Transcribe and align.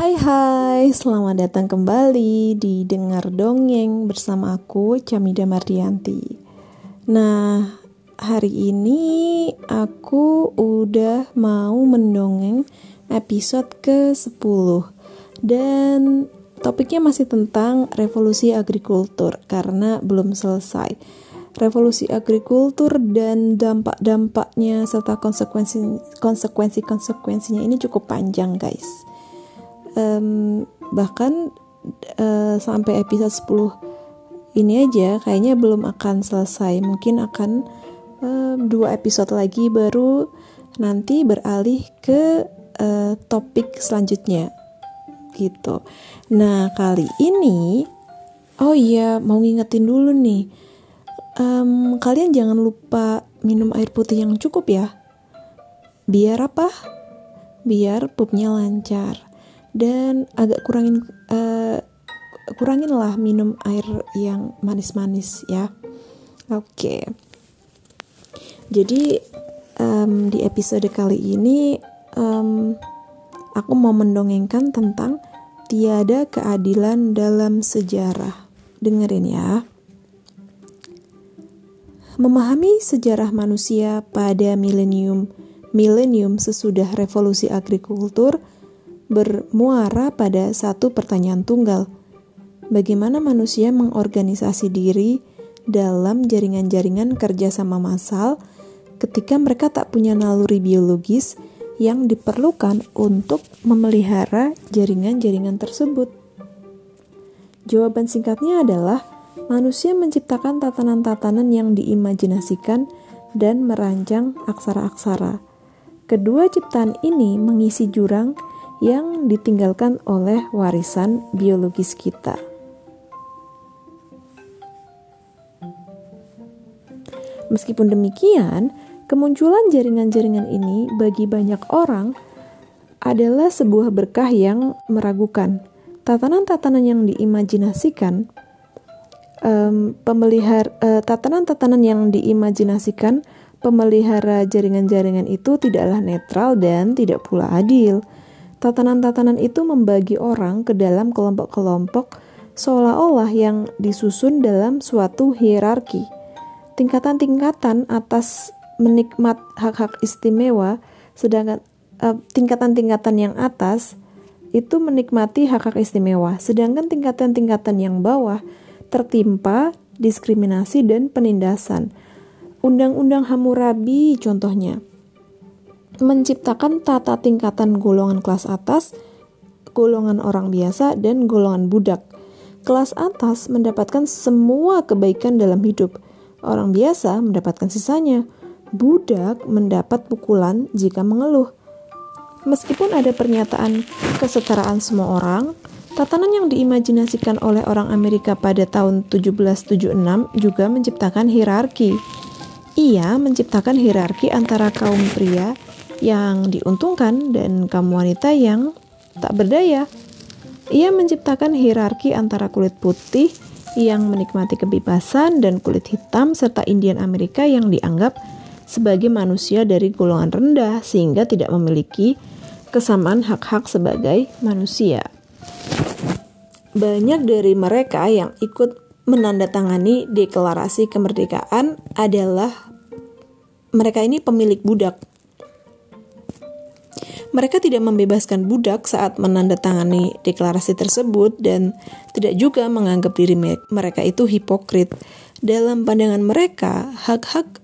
Hai 0.00 0.16
hai, 0.16 0.88
selamat 0.96 1.44
datang 1.44 1.68
kembali 1.68 2.56
di 2.56 2.88
Dengar 2.88 3.28
Dongeng 3.28 4.08
bersama 4.08 4.56
aku 4.56 4.96
Camida 4.96 5.44
Mardianti. 5.44 6.40
Nah, 7.12 7.76
hari 8.16 8.72
ini 8.72 9.52
aku 9.68 10.56
udah 10.56 11.36
mau 11.36 11.76
mendongeng 11.84 12.64
episode 13.12 13.76
ke-10 13.84 14.88
Dan 15.44 16.32
topiknya 16.64 17.04
masih 17.04 17.28
tentang 17.28 17.84
revolusi 17.92 18.56
agrikultur 18.56 19.36
karena 19.52 20.00
belum 20.00 20.32
selesai. 20.32 20.96
Revolusi 21.60 22.08
agrikultur 22.08 22.96
dan 22.96 23.60
dampak-dampaknya 23.60 24.88
serta 24.88 25.20
konsekuensi 25.20 26.00
konsekuensi 26.24 26.80
konsekuensinya 26.80 27.60
ini 27.60 27.76
cukup 27.76 28.08
panjang 28.08 28.56
guys 28.56 29.09
um, 29.96 30.66
bahkan 30.92 31.54
uh, 32.18 32.56
sampai 32.60 33.00
episode 33.00 33.32
10 33.32 33.90
ini 34.58 34.82
aja 34.82 35.22
kayaknya 35.22 35.54
belum 35.54 35.86
akan 35.86 36.26
selesai. 36.26 36.82
Mungkin 36.82 37.22
akan 37.22 37.50
um, 38.18 38.66
dua 38.66 38.94
episode 38.98 39.30
lagi 39.30 39.70
baru 39.70 40.26
nanti 40.82 41.22
beralih 41.22 41.86
ke 42.02 42.46
uh, 42.82 43.14
topik 43.30 43.78
selanjutnya. 43.78 44.50
Gitu. 45.38 45.86
Nah 46.34 46.74
kali 46.74 47.06
ini 47.22 47.86
oh 48.58 48.74
iya 48.74 49.22
mau 49.22 49.38
ngingetin 49.38 49.86
dulu 49.86 50.10
nih. 50.10 50.50
Um, 51.38 52.02
kalian 52.02 52.34
jangan 52.34 52.58
lupa 52.58 53.22
minum 53.46 53.70
air 53.78 53.88
putih 53.94 54.26
yang 54.26 54.34
cukup 54.34 54.66
ya. 54.66 54.86
Biar 56.10 56.42
apa? 56.42 56.66
Biar 57.62 58.10
pupnya 58.10 58.50
lancar 58.50 59.29
dan 59.76 60.26
agak 60.34 60.62
kurangin 60.66 61.06
uh, 61.30 61.78
kuranginlah 62.58 63.14
minum 63.14 63.54
air 63.62 63.84
yang 64.18 64.58
manis-manis 64.64 65.46
ya. 65.46 65.70
Oke. 66.50 66.66
Okay. 66.74 67.02
jadi 68.74 69.22
um, 69.78 70.34
di 70.34 70.42
episode 70.42 70.86
kali 70.90 71.14
ini 71.14 71.78
um, 72.18 72.74
aku 73.54 73.72
mau 73.78 73.94
mendongengkan 73.94 74.74
tentang 74.74 75.22
tiada 75.70 76.26
keadilan 76.26 77.14
dalam 77.14 77.62
sejarah. 77.62 78.50
Dengerin 78.82 79.26
ya. 79.28 79.62
Memahami 82.18 82.82
sejarah 82.82 83.30
manusia 83.30 84.02
pada 84.12 84.58
milenium 84.58 85.30
milenium 85.70 86.36
sesudah 86.42 86.90
revolusi 86.98 87.46
agrikultur 87.46 88.42
bermuara 89.10 90.14
pada 90.14 90.54
satu 90.54 90.94
pertanyaan 90.94 91.42
tunggal. 91.42 91.90
Bagaimana 92.70 93.18
manusia 93.18 93.74
mengorganisasi 93.74 94.70
diri 94.70 95.18
dalam 95.66 96.30
jaringan-jaringan 96.30 97.18
kerjasama 97.18 97.82
massal 97.82 98.38
ketika 99.02 99.34
mereka 99.34 99.66
tak 99.74 99.90
punya 99.90 100.14
naluri 100.14 100.62
biologis 100.62 101.34
yang 101.82 102.06
diperlukan 102.06 102.86
untuk 102.94 103.42
memelihara 103.66 104.54
jaringan-jaringan 104.70 105.58
tersebut? 105.58 106.14
Jawaban 107.66 108.06
singkatnya 108.06 108.62
adalah 108.62 109.02
manusia 109.50 109.90
menciptakan 109.90 110.62
tatanan-tatanan 110.62 111.50
yang 111.50 111.74
diimajinasikan 111.74 112.86
dan 113.34 113.66
merancang 113.66 114.38
aksara-aksara. 114.46 115.42
Kedua 116.06 116.46
ciptaan 116.50 116.98
ini 117.02 117.38
mengisi 117.38 117.86
jurang 117.90 118.34
yang 118.80 119.28
ditinggalkan 119.28 120.00
oleh 120.08 120.40
warisan 120.50 121.24
biologis 121.36 121.92
kita. 121.92 122.36
Meskipun 127.50 127.90
demikian, 127.90 128.70
kemunculan 129.10 129.68
jaringan-jaringan 129.74 130.48
ini 130.48 130.86
bagi 130.96 131.26
banyak 131.26 131.60
orang 131.74 132.14
adalah 133.02 133.50
sebuah 133.50 133.90
berkah 133.90 134.30
yang 134.30 134.78
meragukan. 134.86 135.60
Tatanan-tatanan 136.06 136.86
yang 136.86 137.00
diimajinasikan, 137.10 138.30
um, 139.42 139.98
pemelihar 140.06 140.70
uh, 140.80 141.02
tatanan-tatanan 141.02 141.82
yang 141.82 142.00
diimajinasikan 142.14 143.26
pemelihara 143.60 144.46
jaringan-jaringan 144.48 145.28
itu 145.28 145.60
tidaklah 145.60 146.00
netral 146.00 146.56
dan 146.56 146.96
tidak 146.96 147.24
pula 147.26 147.50
adil. 147.52 148.00
Tatanan-tatanan 148.60 149.40
itu 149.40 149.64
membagi 149.64 150.20
orang 150.20 150.68
ke 150.68 150.76
dalam 150.76 151.16
kelompok-kelompok 151.16 152.20
seolah-olah 152.52 153.32
yang 153.32 153.72
disusun 153.80 154.44
dalam 154.44 154.84
suatu 154.84 155.32
hierarki. 155.32 156.04
Tingkatan-tingkatan 156.76 157.88
atas 157.88 158.52
menikmat 158.76 159.40
hak-hak 159.56 159.96
istimewa, 160.04 160.76
sedangkan 161.16 161.64
uh, 162.04 162.20
tingkatan-tingkatan 162.36 163.16
yang 163.16 163.34
atas 163.40 163.96
itu 164.52 164.76
menikmati 164.76 165.48
hak-hak 165.48 165.80
istimewa, 165.80 166.36
sedangkan 166.36 166.92
tingkatan-tingkatan 166.92 167.80
yang 167.80 168.04
bawah 168.04 168.44
tertimpa 168.92 169.72
diskriminasi 169.96 170.84
dan 170.84 171.08
penindasan. 171.08 171.96
Undang-undang 172.60 173.24
Hammurabi 173.24 174.20
contohnya 174.20 174.84
menciptakan 176.00 176.80
tata 176.80 177.20
tingkatan 177.20 177.76
golongan 177.76 178.24
kelas 178.24 178.48
atas, 178.48 178.96
golongan 179.76 180.18
orang 180.18 180.48
biasa, 180.48 180.96
dan 180.98 181.28
golongan 181.28 181.68
budak. 181.68 182.02
Kelas 182.64 182.92
atas 182.96 183.48
mendapatkan 183.48 184.04
semua 184.04 184.84
kebaikan 184.84 185.40
dalam 185.40 185.64
hidup. 185.64 186.00
Orang 186.44 186.72
biasa 186.76 187.20
mendapatkan 187.20 187.68
sisanya. 187.72 188.24
Budak 188.72 189.44
mendapat 189.48 190.08
pukulan 190.08 190.68
jika 190.76 191.00
mengeluh. 191.00 191.52
Meskipun 192.48 192.96
ada 192.96 193.12
pernyataan 193.12 193.84
kesetaraan 194.16 194.80
semua 194.80 195.20
orang, 195.20 195.52
tatanan 195.92 196.32
yang 196.32 196.46
diimajinasikan 196.48 197.36
oleh 197.44 197.60
orang 197.68 197.92
Amerika 197.92 198.32
pada 198.32 198.64
tahun 198.64 199.04
1776 199.12 199.92
juga 200.40 200.64
menciptakan 200.72 201.28
hierarki. 201.28 201.92
Ia 202.80 203.20
menciptakan 203.20 203.76
hierarki 203.76 204.32
antara 204.32 204.72
kaum 204.72 205.00
pria 205.12 205.52
yang 206.00 206.48
diuntungkan 206.48 207.32
dan 207.32 207.68
kaum 207.68 207.92
wanita 207.92 208.32
yang 208.32 208.72
tak 209.20 209.36
berdaya. 209.36 209.84
Ia 210.70 210.88
menciptakan 210.90 211.52
hierarki 211.52 212.16
antara 212.16 212.48
kulit 212.48 212.76
putih 212.80 213.28
yang 213.78 214.10
menikmati 214.10 214.58
kebebasan 214.58 215.38
dan 215.44 215.62
kulit 215.62 215.86
hitam 215.86 216.34
serta 216.34 216.66
Indian 216.66 216.98
Amerika 216.98 217.46
yang 217.46 217.70
dianggap 217.70 218.18
sebagai 218.70 219.10
manusia 219.10 219.66
dari 219.66 219.90
golongan 219.90 220.30
rendah 220.30 220.74
sehingga 220.82 221.26
tidak 221.26 221.50
memiliki 221.50 222.14
kesamaan 222.70 223.26
hak-hak 223.26 223.66
sebagai 223.66 224.30
manusia. 224.46 225.02
Banyak 226.70 227.26
dari 227.26 227.58
mereka 227.58 228.06
yang 228.06 228.30
ikut 228.38 228.78
menandatangani 229.10 230.06
deklarasi 230.06 230.86
kemerdekaan 230.86 231.82
adalah 231.98 232.54
mereka 233.74 234.06
ini 234.06 234.22
pemilik 234.22 234.62
budak 234.62 235.02
mereka 237.30 237.62
tidak 237.62 237.86
membebaskan 237.86 238.50
budak 238.50 238.90
saat 238.90 239.14
menandatangani 239.22 240.18
deklarasi 240.26 240.74
tersebut 240.74 241.38
dan 241.38 241.74
tidak 242.10 242.34
juga 242.34 242.66
menganggap 242.66 243.14
diri 243.14 243.38
mereka 243.70 244.02
itu 244.02 244.26
hipokrit. 244.26 244.90
Dalam 245.40 245.86
pandangan 245.86 246.20
mereka, 246.20 246.90
hak-hak 247.06 247.62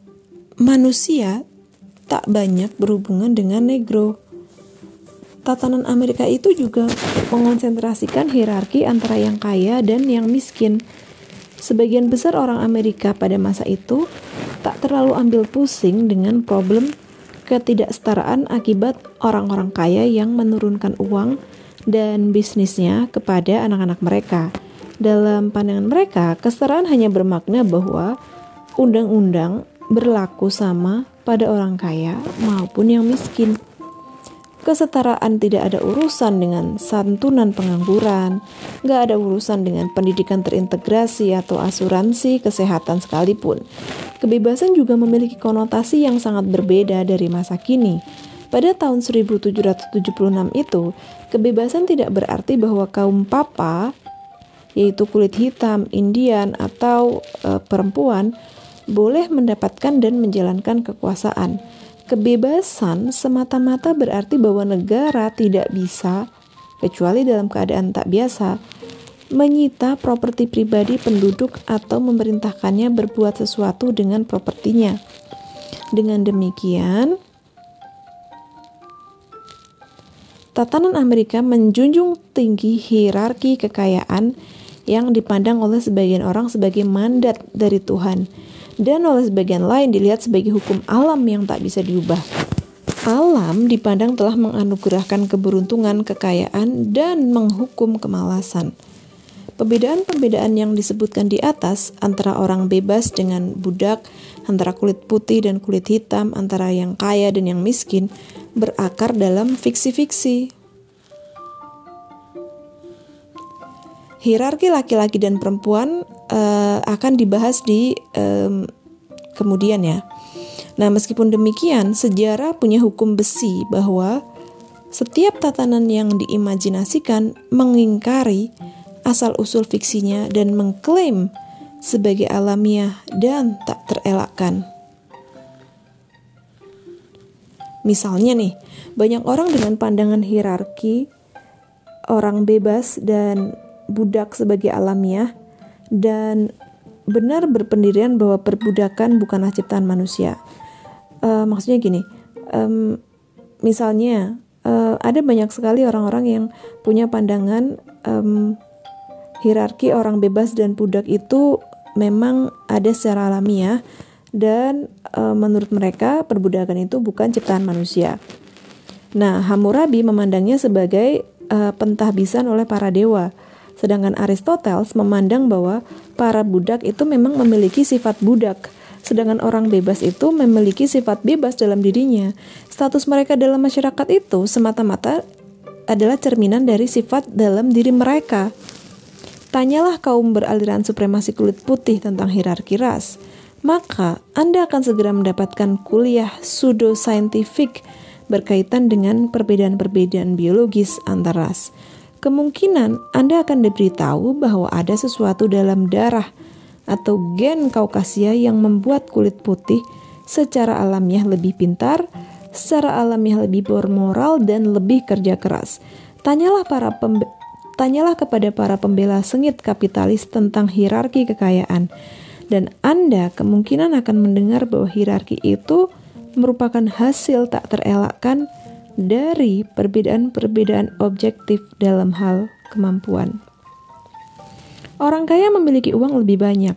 manusia 0.56 1.43
tak 2.06 2.25
banyak 2.31 2.71
berhubungan 2.78 3.34
dengan 3.34 3.66
negro. 3.66 4.22
Tatanan 5.42 5.86
Amerika 5.86 6.27
itu 6.27 6.54
juga 6.54 6.91
mengonsentrasikan 7.30 8.30
hierarki 8.30 8.83
antara 8.83 9.18
yang 9.18 9.39
kaya 9.39 9.83
dan 9.83 10.07
yang 10.07 10.27
miskin. 10.27 10.83
Sebagian 11.59 12.10
besar 12.10 12.39
orang 12.39 12.63
Amerika 12.63 13.15
pada 13.15 13.39
masa 13.39 13.66
itu 13.66 14.07
tak 14.63 14.78
terlalu 14.83 15.15
ambil 15.15 15.42
pusing 15.47 16.07
dengan 16.10 16.42
problem 16.42 16.91
ketidaksetaraan 17.47 18.51
akibat 18.51 18.98
orang-orang 19.22 19.71
kaya 19.71 20.04
yang 20.04 20.34
menurunkan 20.34 20.98
uang 20.98 21.39
dan 21.87 22.34
bisnisnya 22.34 23.07
kepada 23.15 23.63
anak-anak 23.65 24.03
mereka. 24.03 24.43
Dalam 24.98 25.54
pandangan 25.54 25.87
mereka, 25.87 26.27
kesetaraan 26.37 26.91
hanya 26.91 27.07
bermakna 27.07 27.63
bahwa 27.63 28.19
undang-undang 28.75 29.65
berlaku 29.87 30.51
sama 30.51 31.07
pada 31.22 31.47
orang 31.47 31.78
kaya 31.78 32.19
maupun 32.43 32.91
yang 32.91 33.04
miskin. 33.07 33.54
Kesetaraan 34.66 35.39
tidak 35.39 35.71
ada 35.71 35.78
urusan 35.78 36.42
dengan 36.42 36.74
santunan 36.74 37.54
pengangguran, 37.54 38.42
nggak 38.83 39.01
ada 39.07 39.15
urusan 39.15 39.63
dengan 39.63 39.86
pendidikan 39.95 40.42
terintegrasi 40.42 41.30
atau 41.39 41.63
asuransi 41.63 42.42
kesehatan 42.42 42.98
sekalipun. 42.98 43.63
Kebebasan 44.18 44.74
juga 44.74 44.98
memiliki 44.98 45.39
konotasi 45.39 46.03
yang 46.03 46.18
sangat 46.18 46.51
berbeda 46.51 47.07
dari 47.07 47.30
masa 47.30 47.54
kini. 47.63 48.03
Pada 48.51 48.74
tahun 48.74 49.07
1776 49.07 50.03
itu, 50.59 50.83
kebebasan 51.30 51.86
tidak 51.86 52.10
berarti 52.18 52.59
bahwa 52.59 52.91
kaum 52.91 53.22
papa, 53.22 53.95
yaitu 54.74 55.07
kulit 55.07 55.39
hitam, 55.39 55.86
Indian, 55.95 56.59
atau 56.59 57.22
e, 57.47 57.63
perempuan, 57.71 58.34
boleh 58.91 59.30
mendapatkan 59.30 60.03
dan 60.03 60.18
menjalankan 60.18 60.83
kekuasaan. 60.83 61.63
Kebebasan 62.06 63.10
semata-mata 63.10 63.91
berarti 63.91 64.38
bahwa 64.38 64.62
negara 64.62 65.26
tidak 65.34 65.66
bisa, 65.74 66.30
kecuali 66.78 67.26
dalam 67.26 67.50
keadaan 67.50 67.91
tak 67.91 68.06
biasa, 68.06 68.62
menyita 69.34 69.98
properti 69.98 70.47
pribadi 70.47 71.03
penduduk 71.03 71.58
atau 71.66 71.98
memerintahkannya 71.98 72.94
berbuat 72.94 73.42
sesuatu 73.42 73.91
dengan 73.91 74.22
propertinya. 74.22 74.94
Dengan 75.91 76.22
demikian, 76.22 77.18
tatanan 80.54 80.94
Amerika 80.94 81.42
menjunjung 81.42 82.22
tinggi 82.30 82.78
hierarki 82.78 83.58
kekayaan 83.58 84.38
yang 84.86 85.10
dipandang 85.10 85.58
oleh 85.58 85.82
sebagian 85.82 86.22
orang 86.22 86.47
sebagai 86.47 86.86
mandat 86.86 87.42
dari 87.50 87.82
Tuhan 87.82 88.30
dan 88.77 89.05
oleh 89.09 89.28
sebagian 89.28 89.65
lain 89.65 89.93
dilihat 89.93 90.25
sebagai 90.25 90.57
hukum 90.57 90.84
alam 90.89 91.21
yang 91.25 91.49
tak 91.49 91.65
bisa 91.65 91.81
diubah. 91.81 92.21
Alam 93.07 93.71
dipandang 93.71 94.19
telah 94.19 94.34
menganugerahkan 94.34 95.31
keberuntungan, 95.31 96.03
kekayaan, 96.03 96.91
dan 96.91 97.31
menghukum 97.31 98.03
kemalasan. 98.03 98.75
Perbedaan-perbedaan 99.57 100.59
yang 100.59 100.77
disebutkan 100.77 101.33
di 101.33 101.41
atas 101.41 101.97
antara 102.05 102.37
orang 102.37 102.69
bebas 102.69 103.09
dengan 103.15 103.57
budak, 103.57 104.05
antara 104.51 104.77
kulit 104.77 105.07
putih 105.09 105.47
dan 105.47 105.65
kulit 105.65 105.89
hitam, 105.89 106.37
antara 106.37 106.69
yang 106.75 106.93
kaya 106.99 107.33
dan 107.33 107.49
yang 107.49 107.65
miskin, 107.65 108.13
berakar 108.53 109.17
dalam 109.17 109.57
fiksi-fiksi. 109.57 110.53
Hierarki 114.27 114.75
laki-laki 114.75 115.23
dan 115.23 115.39
perempuan 115.39 116.03
uh, 116.34 116.83
akan 116.83 117.15
dibahas 117.15 117.63
di 117.63 117.95
um, 118.19 118.67
kemudian 119.39 119.87
ya. 119.87 120.03
Nah, 120.75 120.91
meskipun 120.91 121.31
demikian, 121.31 121.95
sejarah 121.95 122.59
punya 122.59 122.83
hukum 122.83 123.15
besi 123.15 123.63
bahwa 123.71 124.27
setiap 124.91 125.39
tatanan 125.39 125.87
yang 125.87 126.11
diimajinasikan 126.19 127.39
mengingkari 127.55 128.51
asal-usul 129.07 129.63
fiksinya 129.63 130.27
dan 130.27 130.59
mengklaim 130.59 131.31
sebagai 131.78 132.27
alamiah 132.27 132.99
dan 133.15 133.63
tak 133.63 133.87
terelakkan. 133.87 134.67
Misalnya 137.87 138.34
nih, 138.34 138.59
banyak 138.99 139.23
orang 139.23 139.55
dengan 139.55 139.78
pandangan 139.78 140.27
hierarki, 140.27 141.07
orang 142.11 142.43
bebas 142.43 142.99
dan 142.99 143.55
budak 143.86 144.34
sebagai 144.34 144.71
alamiah, 144.71 145.34
dan 145.91 146.50
benar 147.06 147.47
berpendirian 147.47 148.18
bahwa 148.18 148.42
perbudakan 148.42 149.22
bukanlah 149.22 149.54
ciptaan 149.54 149.86
manusia. 149.86 150.38
Uh, 151.22 151.47
maksudnya 151.47 151.78
gini, 151.78 152.03
um, 152.50 152.98
misalnya 153.62 154.36
uh, 154.66 154.98
ada 154.98 155.22
banyak 155.22 155.48
sekali 155.54 155.86
orang-orang 155.86 156.24
yang 156.27 156.44
punya 156.83 157.06
pandangan 157.06 157.78
um, 158.03 158.59
hierarki 159.47 159.94
orang 159.94 160.18
bebas 160.18 160.56
dan 160.59 160.74
budak 160.74 161.06
itu 161.06 161.62
memang 161.97 162.53
ada 162.68 162.92
secara 162.92 163.32
alamiah 163.32 163.80
dan 164.36 164.92
e, 165.16 165.21
menurut 165.32 165.72
mereka 165.72 166.22
perbudakan 166.28 166.84
itu 166.84 167.00
bukan 167.00 167.32
ciptaan 167.32 167.65
manusia. 167.65 168.21
Nah, 169.16 169.41
Hammurabi 169.41 170.04
memandangnya 170.04 170.60
sebagai 170.60 171.24
e, 171.24 171.59
pentahbisan 171.72 172.44
oleh 172.44 172.68
para 172.68 172.92
dewa. 172.92 173.32
Sedangkan 173.77 174.17
Aristoteles 174.17 174.97
memandang 174.97 175.53
bahwa 175.53 175.84
para 176.17 176.41
budak 176.41 176.81
itu 176.83 177.05
memang 177.05 177.37
memiliki 177.37 177.84
sifat 177.84 178.17
budak, 178.25 178.73
sedangkan 179.05 179.39
orang 179.45 179.69
bebas 179.69 180.01
itu 180.01 180.33
memiliki 180.33 180.89
sifat 180.89 181.21
bebas 181.23 181.61
dalam 181.61 181.84
dirinya. 181.84 182.33
Status 182.73 183.05
mereka 183.05 183.37
dalam 183.37 183.61
masyarakat 183.61 184.09
itu 184.09 184.49
semata-mata 184.49 185.23
adalah 185.87 186.19
cerminan 186.19 186.67
dari 186.67 186.91
sifat 186.91 187.31
dalam 187.31 187.71
diri 187.71 187.93
mereka. 187.95 188.51
Tanyalah 189.55 190.03
kaum 190.03 190.34
beraliran 190.34 190.83
supremasi 190.83 191.33
kulit 191.33 191.63
putih 191.63 192.03
tentang 192.03 192.28
hierarki 192.28 192.77
ras, 192.77 193.17
maka 193.63 194.21
Anda 194.34 194.67
akan 194.67 194.83
segera 194.84 195.15
mendapatkan 195.15 195.81
kuliah 195.87 196.28
pseudo-scientific 196.43 197.81
berkaitan 198.27 198.91
dengan 198.91 199.31
perbedaan-perbedaan 199.31 200.34
biologis 200.34 200.99
antar 201.07 201.39
ras. 201.39 201.71
Kemungkinan 202.21 203.13
Anda 203.13 203.45
akan 203.45 203.66
diberitahu 203.68 204.41
bahwa 204.41 204.72
ada 204.72 204.97
sesuatu 204.97 205.47
dalam 205.47 205.86
darah 205.92 206.33
atau 206.89 207.18
gen 207.36 207.68
Kaukasia 207.68 208.33
yang 208.33 208.63
membuat 208.63 209.10
kulit 209.13 209.42
putih 209.42 209.83
secara 210.24 210.80
alamiah 210.80 211.22
lebih 211.22 211.54
pintar, 211.54 212.09
secara 212.51 212.98
alamiah 212.98 213.45
lebih 213.45 213.68
bermoral 213.68 214.41
dan 214.42 214.72
lebih 214.72 215.04
kerja 215.04 215.36
keras. 215.36 215.78
Tanyalah 216.24 216.66
para 216.66 216.91
Tanyalah 217.77 218.16
kepada 218.16 218.48
para 218.57 218.80
pembela 218.80 219.21
sengit 219.21 219.60
kapitalis 219.60 220.24
tentang 220.24 220.65
hierarki 220.65 221.28
kekayaan, 221.28 221.92
dan 222.48 222.72
Anda 222.80 223.28
kemungkinan 223.36 223.92
akan 223.92 224.16
mendengar 224.16 224.65
bahwa 224.65 224.89
hierarki 224.89 225.36
itu 225.45 225.92
merupakan 226.33 226.89
hasil 226.89 227.53
tak 227.53 227.68
terelakkan 227.68 228.48
dari 228.97 229.63
perbedaan-perbedaan 229.65 230.98
objektif 230.98 231.60
dalam 231.81 232.16
hal 232.16 232.48
kemampuan. 232.72 233.39
Orang 234.97 235.28
kaya 235.28 235.53
memiliki 235.53 235.93
uang 235.93 236.25
lebih 236.25 236.41
banyak. 236.41 236.77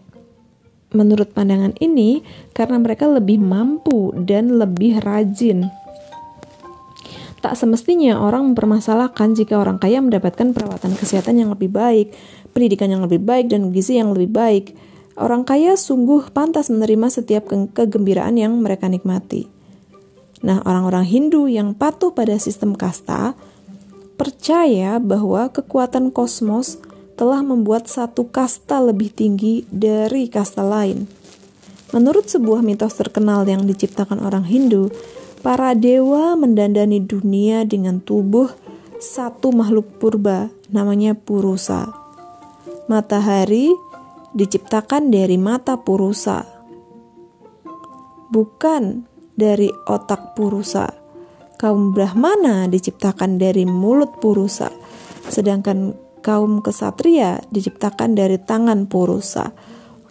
Menurut 0.91 1.31
pandangan 1.31 1.73
ini, 1.79 2.21
karena 2.51 2.77
mereka 2.77 3.07
lebih 3.07 3.39
mampu 3.39 4.11
dan 4.27 4.59
lebih 4.59 4.99
rajin 4.99 5.71
Tak 7.39 7.55
semestinya 7.55 8.19
orang 8.19 8.51
mempermasalahkan 8.51 9.31
jika 9.31 9.55
orang 9.55 9.79
kaya 9.79 10.03
mendapatkan 10.03 10.51
perawatan 10.51 10.91
kesehatan 10.99 11.39
yang 11.39 11.49
lebih 11.55 11.71
baik, 11.71 12.11
pendidikan 12.51 12.91
yang 12.91 12.99
lebih 13.07 13.23
baik, 13.23 13.47
dan 13.47 13.71
gizi 13.71 13.95
yang 13.95 14.11
lebih 14.11 14.27
baik. 14.35 14.75
Orang 15.15 15.47
kaya 15.47 15.79
sungguh 15.79 16.35
pantas 16.35 16.67
menerima 16.67 17.07
setiap 17.07 17.47
ke 17.47 17.55
kegembiraan 17.71 18.35
yang 18.35 18.59
mereka 18.59 18.91
nikmati. 18.91 19.58
Nah, 20.39 20.63
orang-orang 20.63 21.05
Hindu 21.05 21.51
yang 21.51 21.75
patuh 21.75 22.15
pada 22.15 22.39
sistem 22.39 22.75
kasta 22.75 23.35
percaya 24.15 24.99
bahwa 24.99 25.51
kekuatan 25.51 26.11
kosmos 26.11 26.79
telah 27.19 27.43
membuat 27.43 27.91
satu 27.91 28.31
kasta 28.31 28.79
lebih 28.79 29.11
tinggi 29.11 29.67
dari 29.67 30.31
kasta 30.31 30.63
lain. 30.63 31.07
Menurut 31.91 32.31
sebuah 32.31 32.63
mitos 32.63 32.95
terkenal 32.95 33.43
yang 33.49 33.67
diciptakan 33.67 34.23
orang 34.23 34.47
Hindu, 34.47 34.93
Para 35.39 35.71
dewa 35.71 36.35
mendandani 36.35 36.99
dunia 36.99 37.63
dengan 37.63 38.03
tubuh 38.03 38.51
satu 38.99 39.55
makhluk 39.55 39.87
purba, 39.95 40.51
namanya 40.67 41.15
Purusa. 41.15 41.87
Matahari 42.91 43.71
diciptakan 44.35 45.07
dari 45.07 45.39
mata 45.39 45.79
Purusa, 45.79 46.43
bukan 48.27 49.07
dari 49.39 49.71
otak 49.87 50.35
Purusa. 50.35 50.91
Kaum 51.55 51.95
Brahmana 51.95 52.67
diciptakan 52.67 53.39
dari 53.39 53.63
mulut 53.63 54.19
Purusa, 54.19 54.67
sedangkan 55.31 55.95
kaum 56.19 56.59
kesatria 56.59 57.39
diciptakan 57.51 58.19
dari 58.19 58.35
tangan 58.35 58.91
Purusa. 58.91 59.55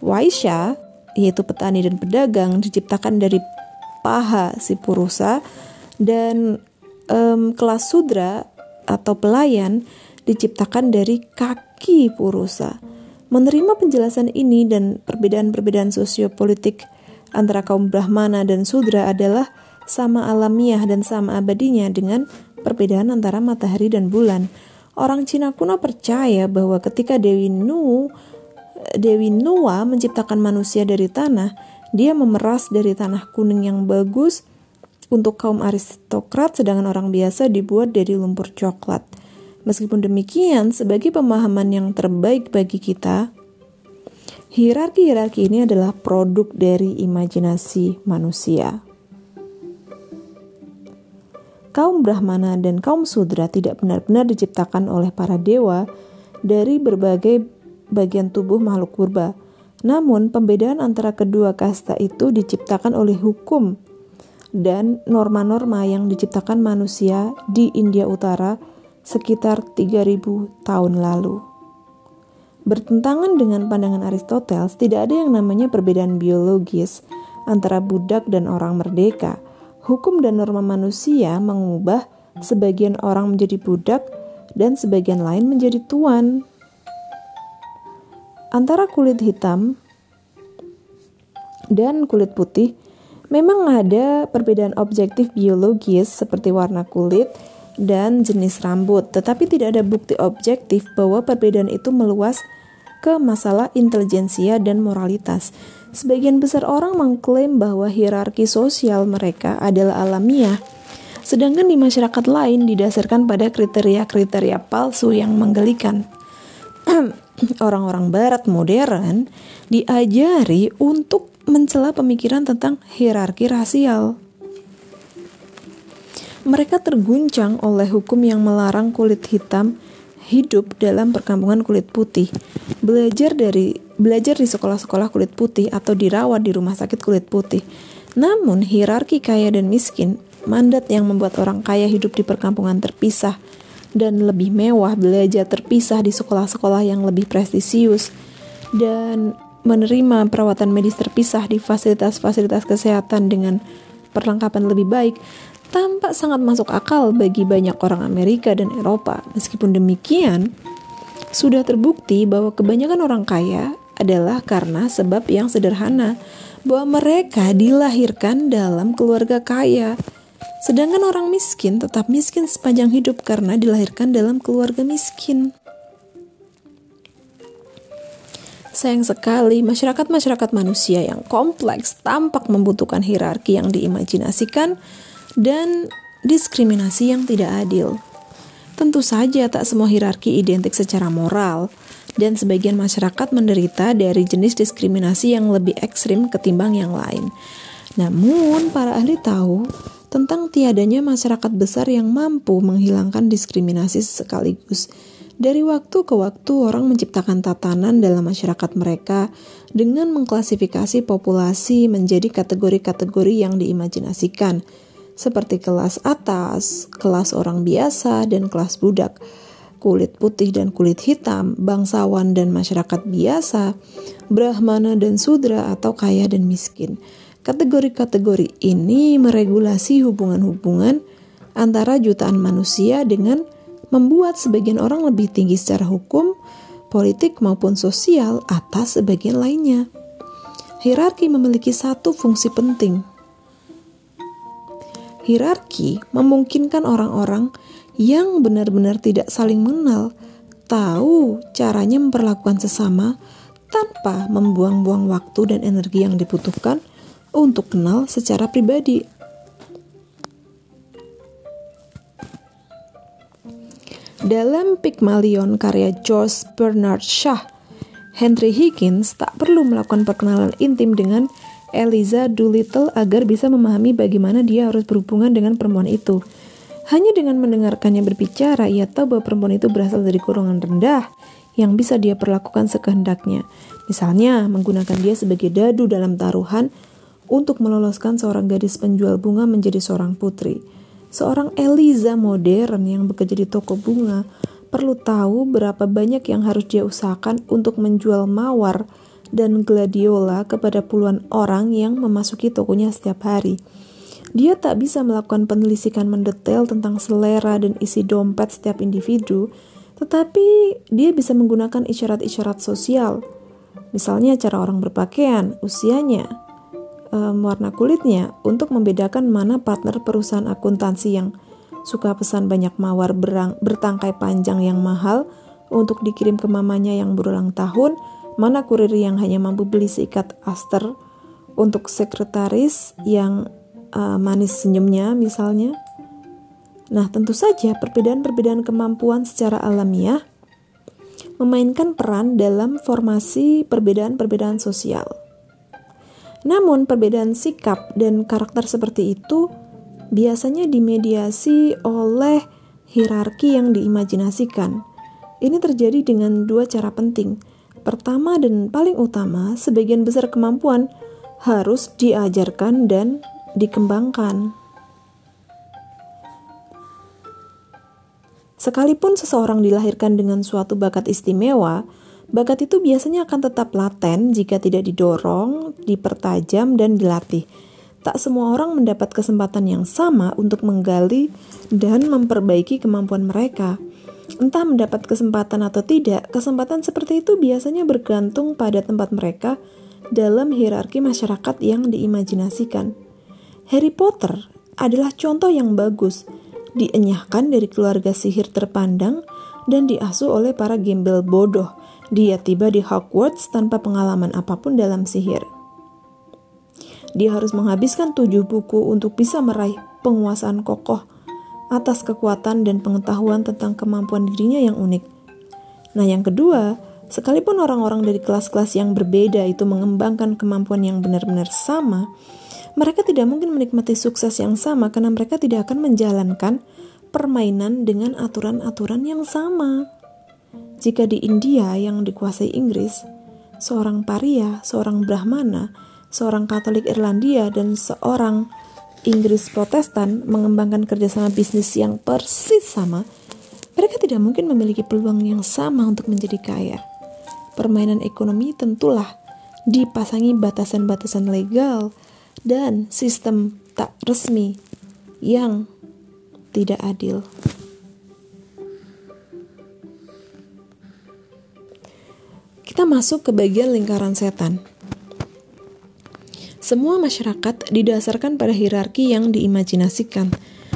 Waisya, 0.01 0.73
yaitu 1.13 1.45
petani 1.45 1.85
dan 1.85 2.01
pedagang, 2.01 2.57
diciptakan 2.57 3.21
dari 3.21 3.37
paha 3.99 4.55
si 4.55 4.79
purusa 4.79 5.43
dan 5.99 6.63
um, 7.11 7.51
kelas 7.51 7.91
sudra 7.91 8.47
atau 8.87 9.13
pelayan 9.19 9.83
diciptakan 10.23 10.89
dari 10.89 11.19
kaki 11.19 12.15
purusa. 12.15 12.79
Menerima 13.29 13.77
penjelasan 13.77 14.33
ini 14.33 14.65
dan 14.65 15.03
perbedaan-perbedaan 15.05 15.93
sosiopolitik 15.93 16.81
antara 17.35 17.65
kaum 17.65 17.91
Brahmana 17.91 18.45
dan 18.45 18.63
Sudra 18.63 19.09
adalah 19.09 19.49
sama 19.89 20.29
alamiah 20.29 20.85
dan 20.85 21.01
sama 21.01 21.41
abadinya 21.41 21.89
dengan 21.89 22.29
perbedaan 22.61 23.09
antara 23.09 23.41
matahari 23.41 23.89
dan 23.89 24.13
bulan. 24.13 24.51
Orang 24.99 25.23
Cina 25.25 25.55
kuno 25.55 25.79
percaya 25.79 26.45
bahwa 26.45 26.77
ketika 26.83 27.15
Dewi 27.15 27.47
Nu 27.47 28.11
Dewi 28.95 29.29
Nuwa 29.29 29.83
menciptakan 29.83 30.39
manusia 30.39 30.87
dari 30.87 31.11
tanah, 31.11 31.51
dia 31.91 32.15
memeras 32.15 32.71
dari 32.71 32.95
tanah 32.95 33.31
kuning 33.35 33.67
yang 33.67 33.85
bagus 33.85 34.47
untuk 35.09 35.41
kaum 35.41 35.65
aristokrat, 35.65 36.61
sedangkan 36.61 36.87
orang 36.87 37.09
biasa 37.09 37.49
dibuat 37.49 37.91
dari 37.91 38.15
lumpur 38.15 38.53
coklat. 38.53 39.03
Meskipun 39.67 39.99
demikian, 39.99 40.71
sebagai 40.71 41.11
pemahaman 41.11 41.67
yang 41.69 41.87
terbaik 41.91 42.53
bagi 42.53 42.79
kita, 42.79 43.33
hierarki-hierarki 44.49 45.49
ini 45.49 45.65
adalah 45.65 45.93
produk 45.93 46.49
dari 46.53 46.97
imajinasi 47.01 48.05
manusia. 48.05 48.89
kaum 51.79 52.03
Brahmana 52.03 52.59
dan 52.59 52.83
kaum 52.83 53.07
Sudra 53.07 53.47
tidak 53.47 53.79
benar-benar 53.79 54.27
diciptakan 54.27 54.91
oleh 54.91 55.15
para 55.15 55.39
dewa 55.39 55.87
dari 56.43 56.75
berbagai 56.75 57.47
bagian 57.87 58.35
tubuh 58.35 58.59
makhluk 58.59 58.99
purba. 58.99 59.31
Namun, 59.79 60.27
pembedaan 60.27 60.83
antara 60.83 61.15
kedua 61.15 61.55
kasta 61.55 61.95
itu 61.95 62.35
diciptakan 62.35 62.91
oleh 62.91 63.15
hukum 63.15 63.79
dan 64.51 64.99
norma-norma 65.07 65.87
yang 65.87 66.11
diciptakan 66.11 66.59
manusia 66.59 67.31
di 67.47 67.71
India 67.71 68.03
Utara 68.11 68.59
sekitar 69.07 69.63
3000 69.63 70.67
tahun 70.67 70.93
lalu. 70.99 71.48
Bertentangan 72.69 73.41
dengan 73.41 73.65
pandangan 73.65 74.05
Aristoteles, 74.05 74.77
tidak 74.77 75.09
ada 75.09 75.25
yang 75.25 75.33
namanya 75.33 75.73
perbedaan 75.73 76.21
biologis 76.21 77.01
antara 77.49 77.81
budak 77.81 78.29
dan 78.29 78.45
orang 78.45 78.77
merdeka. 78.77 79.41
Hukum 79.89 80.21
dan 80.21 80.37
norma 80.37 80.61
manusia 80.61 81.41
mengubah 81.41 82.05
sebagian 82.45 82.93
orang 83.01 83.33
menjadi 83.33 83.57
budak 83.57 84.05
dan 84.53 84.77
sebagian 84.77 85.25
lain 85.25 85.49
menjadi 85.49 85.81
tuan. 85.89 86.45
Antara 88.53 88.85
kulit 88.85 89.17
hitam 89.17 89.73
dan 91.73 92.05
kulit 92.05 92.37
putih 92.37 92.77
Memang 93.29 93.69
ada 93.69 94.25
perbedaan 94.25 94.73
objektif 94.73 95.29
biologis 95.37 96.09
seperti 96.09 96.49
warna 96.49 96.81
kulit 96.81 97.29
dan 97.77 98.25
jenis 98.25 98.65
rambut, 98.65 99.13
tetapi 99.13 99.45
tidak 99.45 99.77
ada 99.77 99.85
bukti 99.85 100.17
objektif 100.17 100.89
bahwa 100.97 101.21
perbedaan 101.21 101.69
itu 101.69 101.93
meluas 101.93 102.41
ke 102.99 103.15
masalah 103.17 103.71
intelijensia 103.75 104.59
dan 104.59 104.83
moralitas. 104.83 105.55
Sebagian 105.89 106.37
besar 106.37 106.67
orang 106.67 106.93
mengklaim 106.99 107.57
bahwa 107.57 107.89
hierarki 107.89 108.45
sosial 108.45 109.09
mereka 109.09 109.57
adalah 109.57 110.05
alamiah, 110.05 110.61
sedangkan 111.25 111.65
di 111.65 111.75
masyarakat 111.79 112.25
lain 112.29 112.69
didasarkan 112.69 113.25
pada 113.25 113.49
kriteria-kriteria 113.49 114.69
palsu 114.69 115.09
yang 115.15 115.33
menggelikan. 115.33 116.05
Orang-orang 117.65 118.11
barat 118.13 118.45
modern 118.45 119.31
diajari 119.71 120.69
untuk 120.77 121.33
mencela 121.49 121.89
pemikiran 121.89 122.45
tentang 122.45 122.77
hierarki 122.93 123.49
rasial. 123.49 124.19
Mereka 126.45 126.81
terguncang 126.85 127.57
oleh 127.65 127.89
hukum 127.89 128.21
yang 128.23 128.45
melarang 128.45 128.93
kulit 128.93 129.25
hitam 129.27 129.81
hidup 130.29 130.77
dalam 130.77 131.09
perkampungan 131.09 131.65
kulit 131.65 131.89
putih. 131.89 132.29
Belajar 132.85 133.33
dari 133.33 133.73
belajar 133.97 134.37
di 134.37 134.45
sekolah-sekolah 134.45 135.09
kulit 135.09 135.33
putih 135.33 135.67
atau 135.73 135.97
dirawat 135.97 136.45
di 136.45 136.53
rumah 136.53 136.77
sakit 136.77 137.01
kulit 137.01 137.25
putih. 137.25 137.65
Namun 138.13 138.61
hierarki 138.61 139.19
kaya 139.19 139.49
dan 139.49 139.67
miskin, 139.67 140.21
mandat 140.45 140.87
yang 140.87 141.09
membuat 141.09 141.41
orang 141.41 141.65
kaya 141.65 141.89
hidup 141.89 142.13
di 142.13 142.21
perkampungan 142.21 142.79
terpisah 142.79 143.41
dan 143.97 144.21
lebih 144.21 144.53
mewah 144.53 144.93
belajar 144.93 145.49
terpisah 145.49 146.05
di 146.05 146.13
sekolah-sekolah 146.13 146.85
yang 146.85 147.01
lebih 147.01 147.25
prestisius 147.25 148.13
dan 148.77 149.33
menerima 149.65 150.29
perawatan 150.29 150.71
medis 150.71 150.95
terpisah 150.95 151.49
di 151.49 151.57
fasilitas-fasilitas 151.57 152.63
kesehatan 152.69 153.27
dengan 153.27 153.59
perlengkapan 154.13 154.65
lebih 154.65 154.87
baik 154.89 155.15
tampak 155.69 156.11
sangat 156.17 156.41
masuk 156.41 156.69
akal 156.73 157.13
bagi 157.13 157.45
banyak 157.45 157.77
orang 157.81 158.05
Amerika 158.05 158.53
dan 158.53 158.69
Eropa. 158.75 159.21
Meskipun 159.33 159.73
demikian, 159.73 160.53
sudah 161.29 161.61
terbukti 161.61 162.25
bahwa 162.25 162.49
kebanyakan 162.53 162.99
orang 163.05 163.23
kaya 163.25 163.77
adalah 164.01 164.41
karena 164.41 164.89
sebab 164.89 165.29
yang 165.29 165.47
sederhana, 165.51 166.17
bahwa 166.65 166.99
mereka 166.99 167.53
dilahirkan 167.53 168.49
dalam 168.49 168.97
keluarga 168.97 169.39
kaya. 169.39 169.95
Sedangkan 170.65 171.03
orang 171.07 171.31
miskin 171.31 171.79
tetap 171.79 172.11
miskin 172.11 172.43
sepanjang 172.43 172.91
hidup 172.91 173.23
karena 173.23 173.55
dilahirkan 173.55 174.11
dalam 174.11 174.43
keluarga 174.43 174.83
miskin. 174.83 175.55
Sayang 178.79 179.03
sekali, 179.03 179.59
masyarakat-masyarakat 179.59 180.55
manusia 180.55 181.03
yang 181.03 181.19
kompleks 181.27 181.99
tampak 181.99 182.47
membutuhkan 182.47 183.03
hierarki 183.03 183.59
yang 183.59 183.67
diimajinasikan 183.75 184.79
dan 185.37 185.89
diskriminasi 186.25 187.11
yang 187.13 187.27
tidak 187.27 187.51
adil. 187.67 187.99
Tentu 188.79 189.03
saja 189.03 189.51
tak 189.51 189.67
semua 189.67 189.91
hierarki 189.91 190.39
identik 190.39 190.71
secara 190.71 191.11
moral, 191.11 191.67
dan 192.15 192.35
sebagian 192.35 192.79
masyarakat 192.79 193.31
menderita 193.35 193.93
dari 193.95 194.25
jenis 194.25 194.57
diskriminasi 194.57 195.35
yang 195.35 195.51
lebih 195.51 195.75
ekstrim 195.79 196.31
ketimbang 196.31 196.75
yang 196.75 196.95
lain. 196.95 197.29
Namun, 197.99 198.71
para 198.71 198.95
ahli 198.95 199.19
tahu 199.19 199.67
tentang 200.09 200.49
tiadanya 200.49 201.05
masyarakat 201.05 201.51
besar 201.53 201.85
yang 201.85 202.09
mampu 202.09 202.57
menghilangkan 202.63 203.29
diskriminasi 203.29 204.01
sekaligus 204.01 204.89
dari 205.39 205.63
waktu 205.63 206.03
ke 206.03 206.13
waktu 206.19 206.51
orang 206.51 206.91
menciptakan 206.91 207.39
tatanan 207.39 208.03
dalam 208.03 208.27
masyarakat 208.27 208.75
mereka 208.75 209.31
dengan 209.71 210.11
mengklasifikasi 210.11 211.07
populasi 211.07 211.87
menjadi 211.87 212.27
kategori-kategori 212.27 213.35
yang 213.39 213.55
diimajinasikan, 213.55 214.67
seperti 215.19 215.59
kelas 215.59 215.99
atas, 216.07 216.87
kelas 216.87 217.35
orang 217.35 217.67
biasa, 217.67 218.23
dan 218.23 218.47
kelas 218.47 218.79
budak, 218.79 219.19
kulit 219.83 220.15
putih 220.15 220.55
dan 220.55 220.71
kulit 220.71 221.03
hitam, 221.03 221.59
bangsawan 221.59 222.31
dan 222.31 222.55
masyarakat 222.55 223.03
biasa, 223.03 223.75
brahmana 224.31 224.95
dan 224.95 225.19
sudra 225.19 225.75
atau 225.75 225.91
kaya 225.91 226.31
dan 226.31 226.47
miskin. 226.47 226.95
Kategori-kategori 227.43 228.63
ini 228.63 229.19
meregulasi 229.19 230.07
hubungan-hubungan 230.07 231.03
antara 231.51 231.99
jutaan 231.99 232.39
manusia 232.39 233.03
dengan 233.03 233.43
membuat 233.91 234.39
sebagian 234.39 234.79
orang 234.79 235.03
lebih 235.03 235.27
tinggi 235.27 235.59
secara 235.59 235.83
hukum, 235.83 236.31
politik 236.87 237.43
maupun 237.43 237.75
sosial 237.75 238.39
atas 238.47 238.95
sebagian 238.95 239.35
lainnya. 239.35 239.91
Hierarki 240.79 241.27
memiliki 241.27 241.75
satu 241.75 242.15
fungsi 242.15 242.47
penting. 242.55 243.18
Hierarki 245.23 245.99
memungkinkan 246.15 246.87
orang-orang 246.87 247.51
yang 247.99 248.39
benar-benar 248.39 248.97
tidak 249.03 249.27
saling 249.27 249.59
mengenal 249.59 250.15
tahu 250.71 251.43
caranya 251.51 251.99
memperlakukan 251.99 252.61
sesama 252.61 253.19
tanpa 253.67 254.29
membuang-buang 254.31 255.09
waktu 255.09 255.55
dan 255.55 255.61
energi 255.65 256.05
yang 256.07 256.15
dibutuhkan 256.15 256.79
untuk 257.33 257.73
kenal 257.73 258.07
secara 258.07 258.49
pribadi. 258.49 259.05
Dalam 264.19 264.77
Pygmalion 264.77 265.57
karya 265.57 265.95
George 266.05 266.45
Bernard 266.53 267.01
Shaw, 267.01 267.49
Henry 268.13 268.51
Higgins 268.51 269.15
tak 269.15 269.33
perlu 269.39 269.63
melakukan 269.63 270.03
perkenalan 270.03 270.53
intim 270.59 270.91
dengan 270.93 271.31
Eliza 271.71 272.29
Doolittle 272.29 272.93
agar 272.93 273.25
bisa 273.25 273.47
memahami 273.47 273.93
bagaimana 273.93 274.41
dia 274.41 274.69
harus 274.69 274.85
berhubungan 274.85 275.33
dengan 275.33 275.55
perempuan 275.55 275.89
itu. 275.89 276.21
Hanya 276.89 277.13
dengan 277.13 277.37
mendengarkannya 277.37 278.01
berbicara, 278.01 278.65
ia 278.65 278.89
tahu 278.89 279.13
bahwa 279.13 279.23
perempuan 279.25 279.53
itu 279.57 279.69
berasal 279.69 280.01
dari 280.01 280.17
golongan 280.17 280.57
rendah 280.57 281.05
yang 281.53 281.77
bisa 281.77 282.01
dia 282.01 282.17
perlakukan 282.17 282.65
sekehendaknya. 282.65 283.45
Misalnya, 283.85 284.49
menggunakan 284.49 284.97
dia 284.97 285.13
sebagai 285.13 285.53
dadu 285.53 285.85
dalam 285.85 286.17
taruhan 286.17 286.73
untuk 287.29 287.61
meloloskan 287.61 288.17
seorang 288.17 288.49
gadis 288.49 288.81
penjual 288.81 289.21
bunga 289.21 289.45
menjadi 289.45 289.77
seorang 289.77 290.17
putri. 290.17 290.65
Seorang 291.13 291.53
Eliza 291.57 292.17
modern 292.17 292.85
yang 292.85 293.05
bekerja 293.05 293.37
di 293.37 293.45
toko 293.45 293.77
bunga 293.77 294.25
perlu 294.69 294.93
tahu 294.93 295.49
berapa 295.49 295.89
banyak 295.89 296.21
yang 296.29 296.45
harus 296.45 296.65
dia 296.69 296.85
usahakan 296.85 297.41
untuk 297.49 297.81
menjual 297.81 298.29
mawar 298.29 298.85
dan 299.29 299.61
gladiola 299.61 300.45
kepada 300.45 300.81
puluhan 300.85 301.25
orang 301.29 301.73
yang 301.73 301.97
memasuki 301.97 302.49
tokonya 302.49 302.89
setiap 302.89 303.25
hari. 303.25 303.61
Dia 304.29 304.53
tak 304.53 304.77
bisa 304.77 305.01
melakukan 305.01 305.49
penelusuran 305.49 306.05
mendetail 306.05 306.69
tentang 306.69 307.01
selera 307.01 307.57
dan 307.57 307.73
isi 307.81 308.05
dompet 308.05 308.53
setiap 308.53 308.77
individu, 308.77 309.49
tetapi 309.97 310.77
dia 310.93 311.09
bisa 311.09 311.33
menggunakan 311.33 311.85
isyarat-isyarat 311.89 312.61
sosial. 312.61 313.25
Misalnya 313.89 314.37
cara 314.37 314.61
orang 314.61 314.85
berpakaian, 314.85 315.57
usianya, 315.65 316.29
um, 317.09 317.41
warna 317.41 317.73
kulitnya 317.73 318.37
untuk 318.45 318.69
membedakan 318.69 319.33
mana 319.33 319.57
partner 319.57 319.97
perusahaan 320.05 320.45
akuntansi 320.45 321.09
yang 321.17 321.33
suka 321.81 322.13
pesan 322.13 322.45
banyak 322.45 322.77
mawar 322.77 323.17
berang, 323.17 323.57
bertangkai 323.65 324.13
panjang 324.21 324.61
yang 324.61 324.77
mahal 324.77 325.25
untuk 325.73 326.01
dikirim 326.05 326.37
ke 326.37 326.45
mamanya 326.45 326.93
yang 326.93 327.17
berulang 327.17 327.49
tahun, 327.49 327.97
mana 328.35 328.67
kurir 328.67 328.91
yang 328.91 329.17
hanya 329.17 329.39
mampu 329.39 329.65
beli 329.65 329.87
seikat 329.87 330.37
aster 330.45 330.93
untuk 331.57 331.87
sekretaris 331.89 332.93
yang 333.07 333.49
uh, 333.95 334.19
manis 334.21 334.63
senyumnya 334.63 335.17
misalnya. 335.17 335.75
Nah, 336.89 337.05
tentu 337.13 337.37
saja 337.37 337.77
perbedaan-perbedaan 337.77 338.65
kemampuan 338.65 339.25
secara 339.25 339.61
alamiah 339.61 340.25
memainkan 341.37 341.93
peran 341.95 342.35
dalam 342.35 342.81
formasi 342.81 343.63
perbedaan-perbedaan 343.67 344.57
sosial. 344.57 345.05
Namun, 346.43 346.87
perbedaan 346.87 347.35
sikap 347.35 347.93
dan 347.99 348.25
karakter 348.25 348.65
seperti 348.65 349.15
itu 349.19 349.51
biasanya 350.09 350.65
dimediasi 350.65 351.77
oleh 351.85 352.41
hierarki 352.89 353.53
yang 353.53 353.75
diimajinasikan. 353.75 354.81
Ini 355.39 355.57
terjadi 355.61 356.03
dengan 356.03 356.49
dua 356.49 356.65
cara 356.65 356.89
penting. 356.91 357.39
Pertama 357.89 358.37
dan 358.37 358.69
paling 358.69 358.93
utama, 359.01 359.57
sebagian 359.57 360.05
besar 360.05 360.29
kemampuan 360.29 360.93
harus 361.41 361.89
diajarkan 361.97 362.85
dan 362.85 363.25
dikembangkan. 363.57 364.53
Sekalipun 368.61 369.17
seseorang 369.17 369.65
dilahirkan 369.65 370.21
dengan 370.21 370.45
suatu 370.45 370.77
bakat 370.77 371.09
istimewa, 371.09 371.81
bakat 372.29 372.69
itu 372.69 372.77
biasanya 372.77 373.25
akan 373.25 373.49
tetap 373.49 373.73
laten 373.73 374.37
jika 374.37 374.61
tidak 374.61 374.85
didorong, 374.85 375.73
dipertajam, 375.81 376.77
dan 376.77 376.93
dilatih. 376.93 377.49
Tak 378.05 378.21
semua 378.21 378.53
orang 378.53 378.77
mendapat 378.77 379.09
kesempatan 379.17 379.65
yang 379.65 379.81
sama 379.89 380.37
untuk 380.37 380.61
menggali 380.61 381.33
dan 381.73 382.05
memperbaiki 382.05 382.77
kemampuan 382.77 383.25
mereka. 383.25 383.81
Entah 384.37 384.61
mendapat 384.61 385.09
kesempatan 385.09 385.65
atau 385.65 385.81
tidak, 385.81 386.29
kesempatan 386.29 386.85
seperti 386.85 387.25
itu 387.25 387.41
biasanya 387.41 387.89
bergantung 387.89 388.53
pada 388.53 388.85
tempat 388.85 389.09
mereka 389.09 389.57
dalam 390.13 390.53
hierarki 390.53 391.01
masyarakat 391.01 391.57
yang 391.65 391.89
diimajinasikan. 391.89 392.93
Harry 393.73 393.89
Potter 393.89 394.45
adalah 394.77 395.09
contoh 395.17 395.49
yang 395.49 395.73
bagus 395.73 396.29
dienyahkan 396.77 397.49
dari 397.49 397.65
keluarga 397.65 398.13
sihir 398.13 398.53
terpandang 398.53 399.25
dan 399.65 399.89
diasuh 399.89 400.29
oleh 400.29 400.53
para 400.53 400.77
gembel 400.77 401.25
bodoh. 401.25 401.73
Dia 402.09 402.41
tiba 402.41 402.73
di 402.73 402.81
Hogwarts 402.81 403.53
tanpa 403.53 403.81
pengalaman 403.81 404.33
apa 404.33 404.57
pun 404.57 404.73
dalam 404.77 405.05
sihir. 405.05 405.45
Dia 407.13 407.33
harus 407.33 407.53
menghabiskan 407.57 408.13
tujuh 408.13 408.45
buku 408.45 408.89
untuk 408.89 409.17
bisa 409.17 409.41
meraih 409.41 409.77
penguasaan 410.05 410.61
kokoh 410.61 411.05
atas 411.69 412.01
kekuatan 412.01 412.65
dan 412.65 412.81
pengetahuan 412.81 413.45
tentang 413.45 413.77
kemampuan 413.77 414.25
dirinya 414.25 414.59
yang 414.59 414.75
unik. 414.75 415.03
Nah, 415.93 416.05
yang 416.05 416.25
kedua, 416.25 416.77
sekalipun 417.09 417.61
orang-orang 417.61 418.05
dari 418.05 418.21
kelas-kelas 418.21 418.77
yang 418.77 418.93
berbeda 418.93 419.45
itu 419.45 419.65
mengembangkan 419.65 420.37
kemampuan 420.37 420.85
yang 420.85 421.01
benar-benar 421.01 421.49
sama, 421.49 422.09
mereka 422.77 423.01
tidak 423.05 423.25
mungkin 423.29 423.53
menikmati 423.53 423.97
sukses 423.97 424.37
yang 424.37 424.53
sama 424.57 424.93
karena 424.93 425.09
mereka 425.13 425.41
tidak 425.41 425.69
akan 425.69 425.89
menjalankan 425.89 426.61
permainan 427.09 427.85
dengan 427.85 428.13
aturan-aturan 428.17 429.01
yang 429.05 429.25
sama. 429.25 429.89
Jika 430.79 431.09
di 431.09 431.19
India 431.21 431.75
yang 431.75 432.05
dikuasai 432.05 432.53
Inggris, 432.55 433.03
seorang 433.59 434.07
paria, 434.07 434.63
seorang 434.63 435.03
Brahmana, 435.03 435.75
seorang 436.09 436.47
Katolik 436.47 436.87
Irlandia, 436.87 437.51
dan 437.51 437.75
seorang 437.75 438.47
Inggris 439.07 439.47
Protestan 439.53 440.27
mengembangkan 440.27 440.83
kerjasama 440.83 441.31
bisnis 441.31 441.71
yang 441.79 441.95
persis 441.99 442.65
sama, 442.65 443.07
mereka 443.79 443.95
tidak 444.01 444.19
mungkin 444.19 444.51
memiliki 444.51 444.83
peluang 444.83 445.23
yang 445.23 445.39
sama 445.39 445.87
untuk 445.87 446.11
menjadi 446.11 446.35
kaya. 446.41 446.79
Permainan 447.55 448.03
ekonomi 448.03 448.51
tentulah 448.51 449.15
dipasangi 449.63 450.35
batasan-batasan 450.35 451.31
legal, 451.31 451.95
dan 452.43 452.87
sistem 452.91 453.59
tak 453.75 453.91
resmi 454.07 454.55
yang 455.19 455.67
tidak 456.55 456.79
adil. 456.79 457.23
Kita 462.63 462.87
masuk 462.87 463.27
ke 463.27 463.31
bagian 463.35 463.75
lingkaran 463.75 464.15
setan. 464.15 464.63
Semua 466.69 467.01
masyarakat 467.01 467.73
didasarkan 467.73 468.37
pada 468.37 468.53
hierarki 468.53 469.09
yang 469.09 469.33
diimajinasikan, 469.33 470.29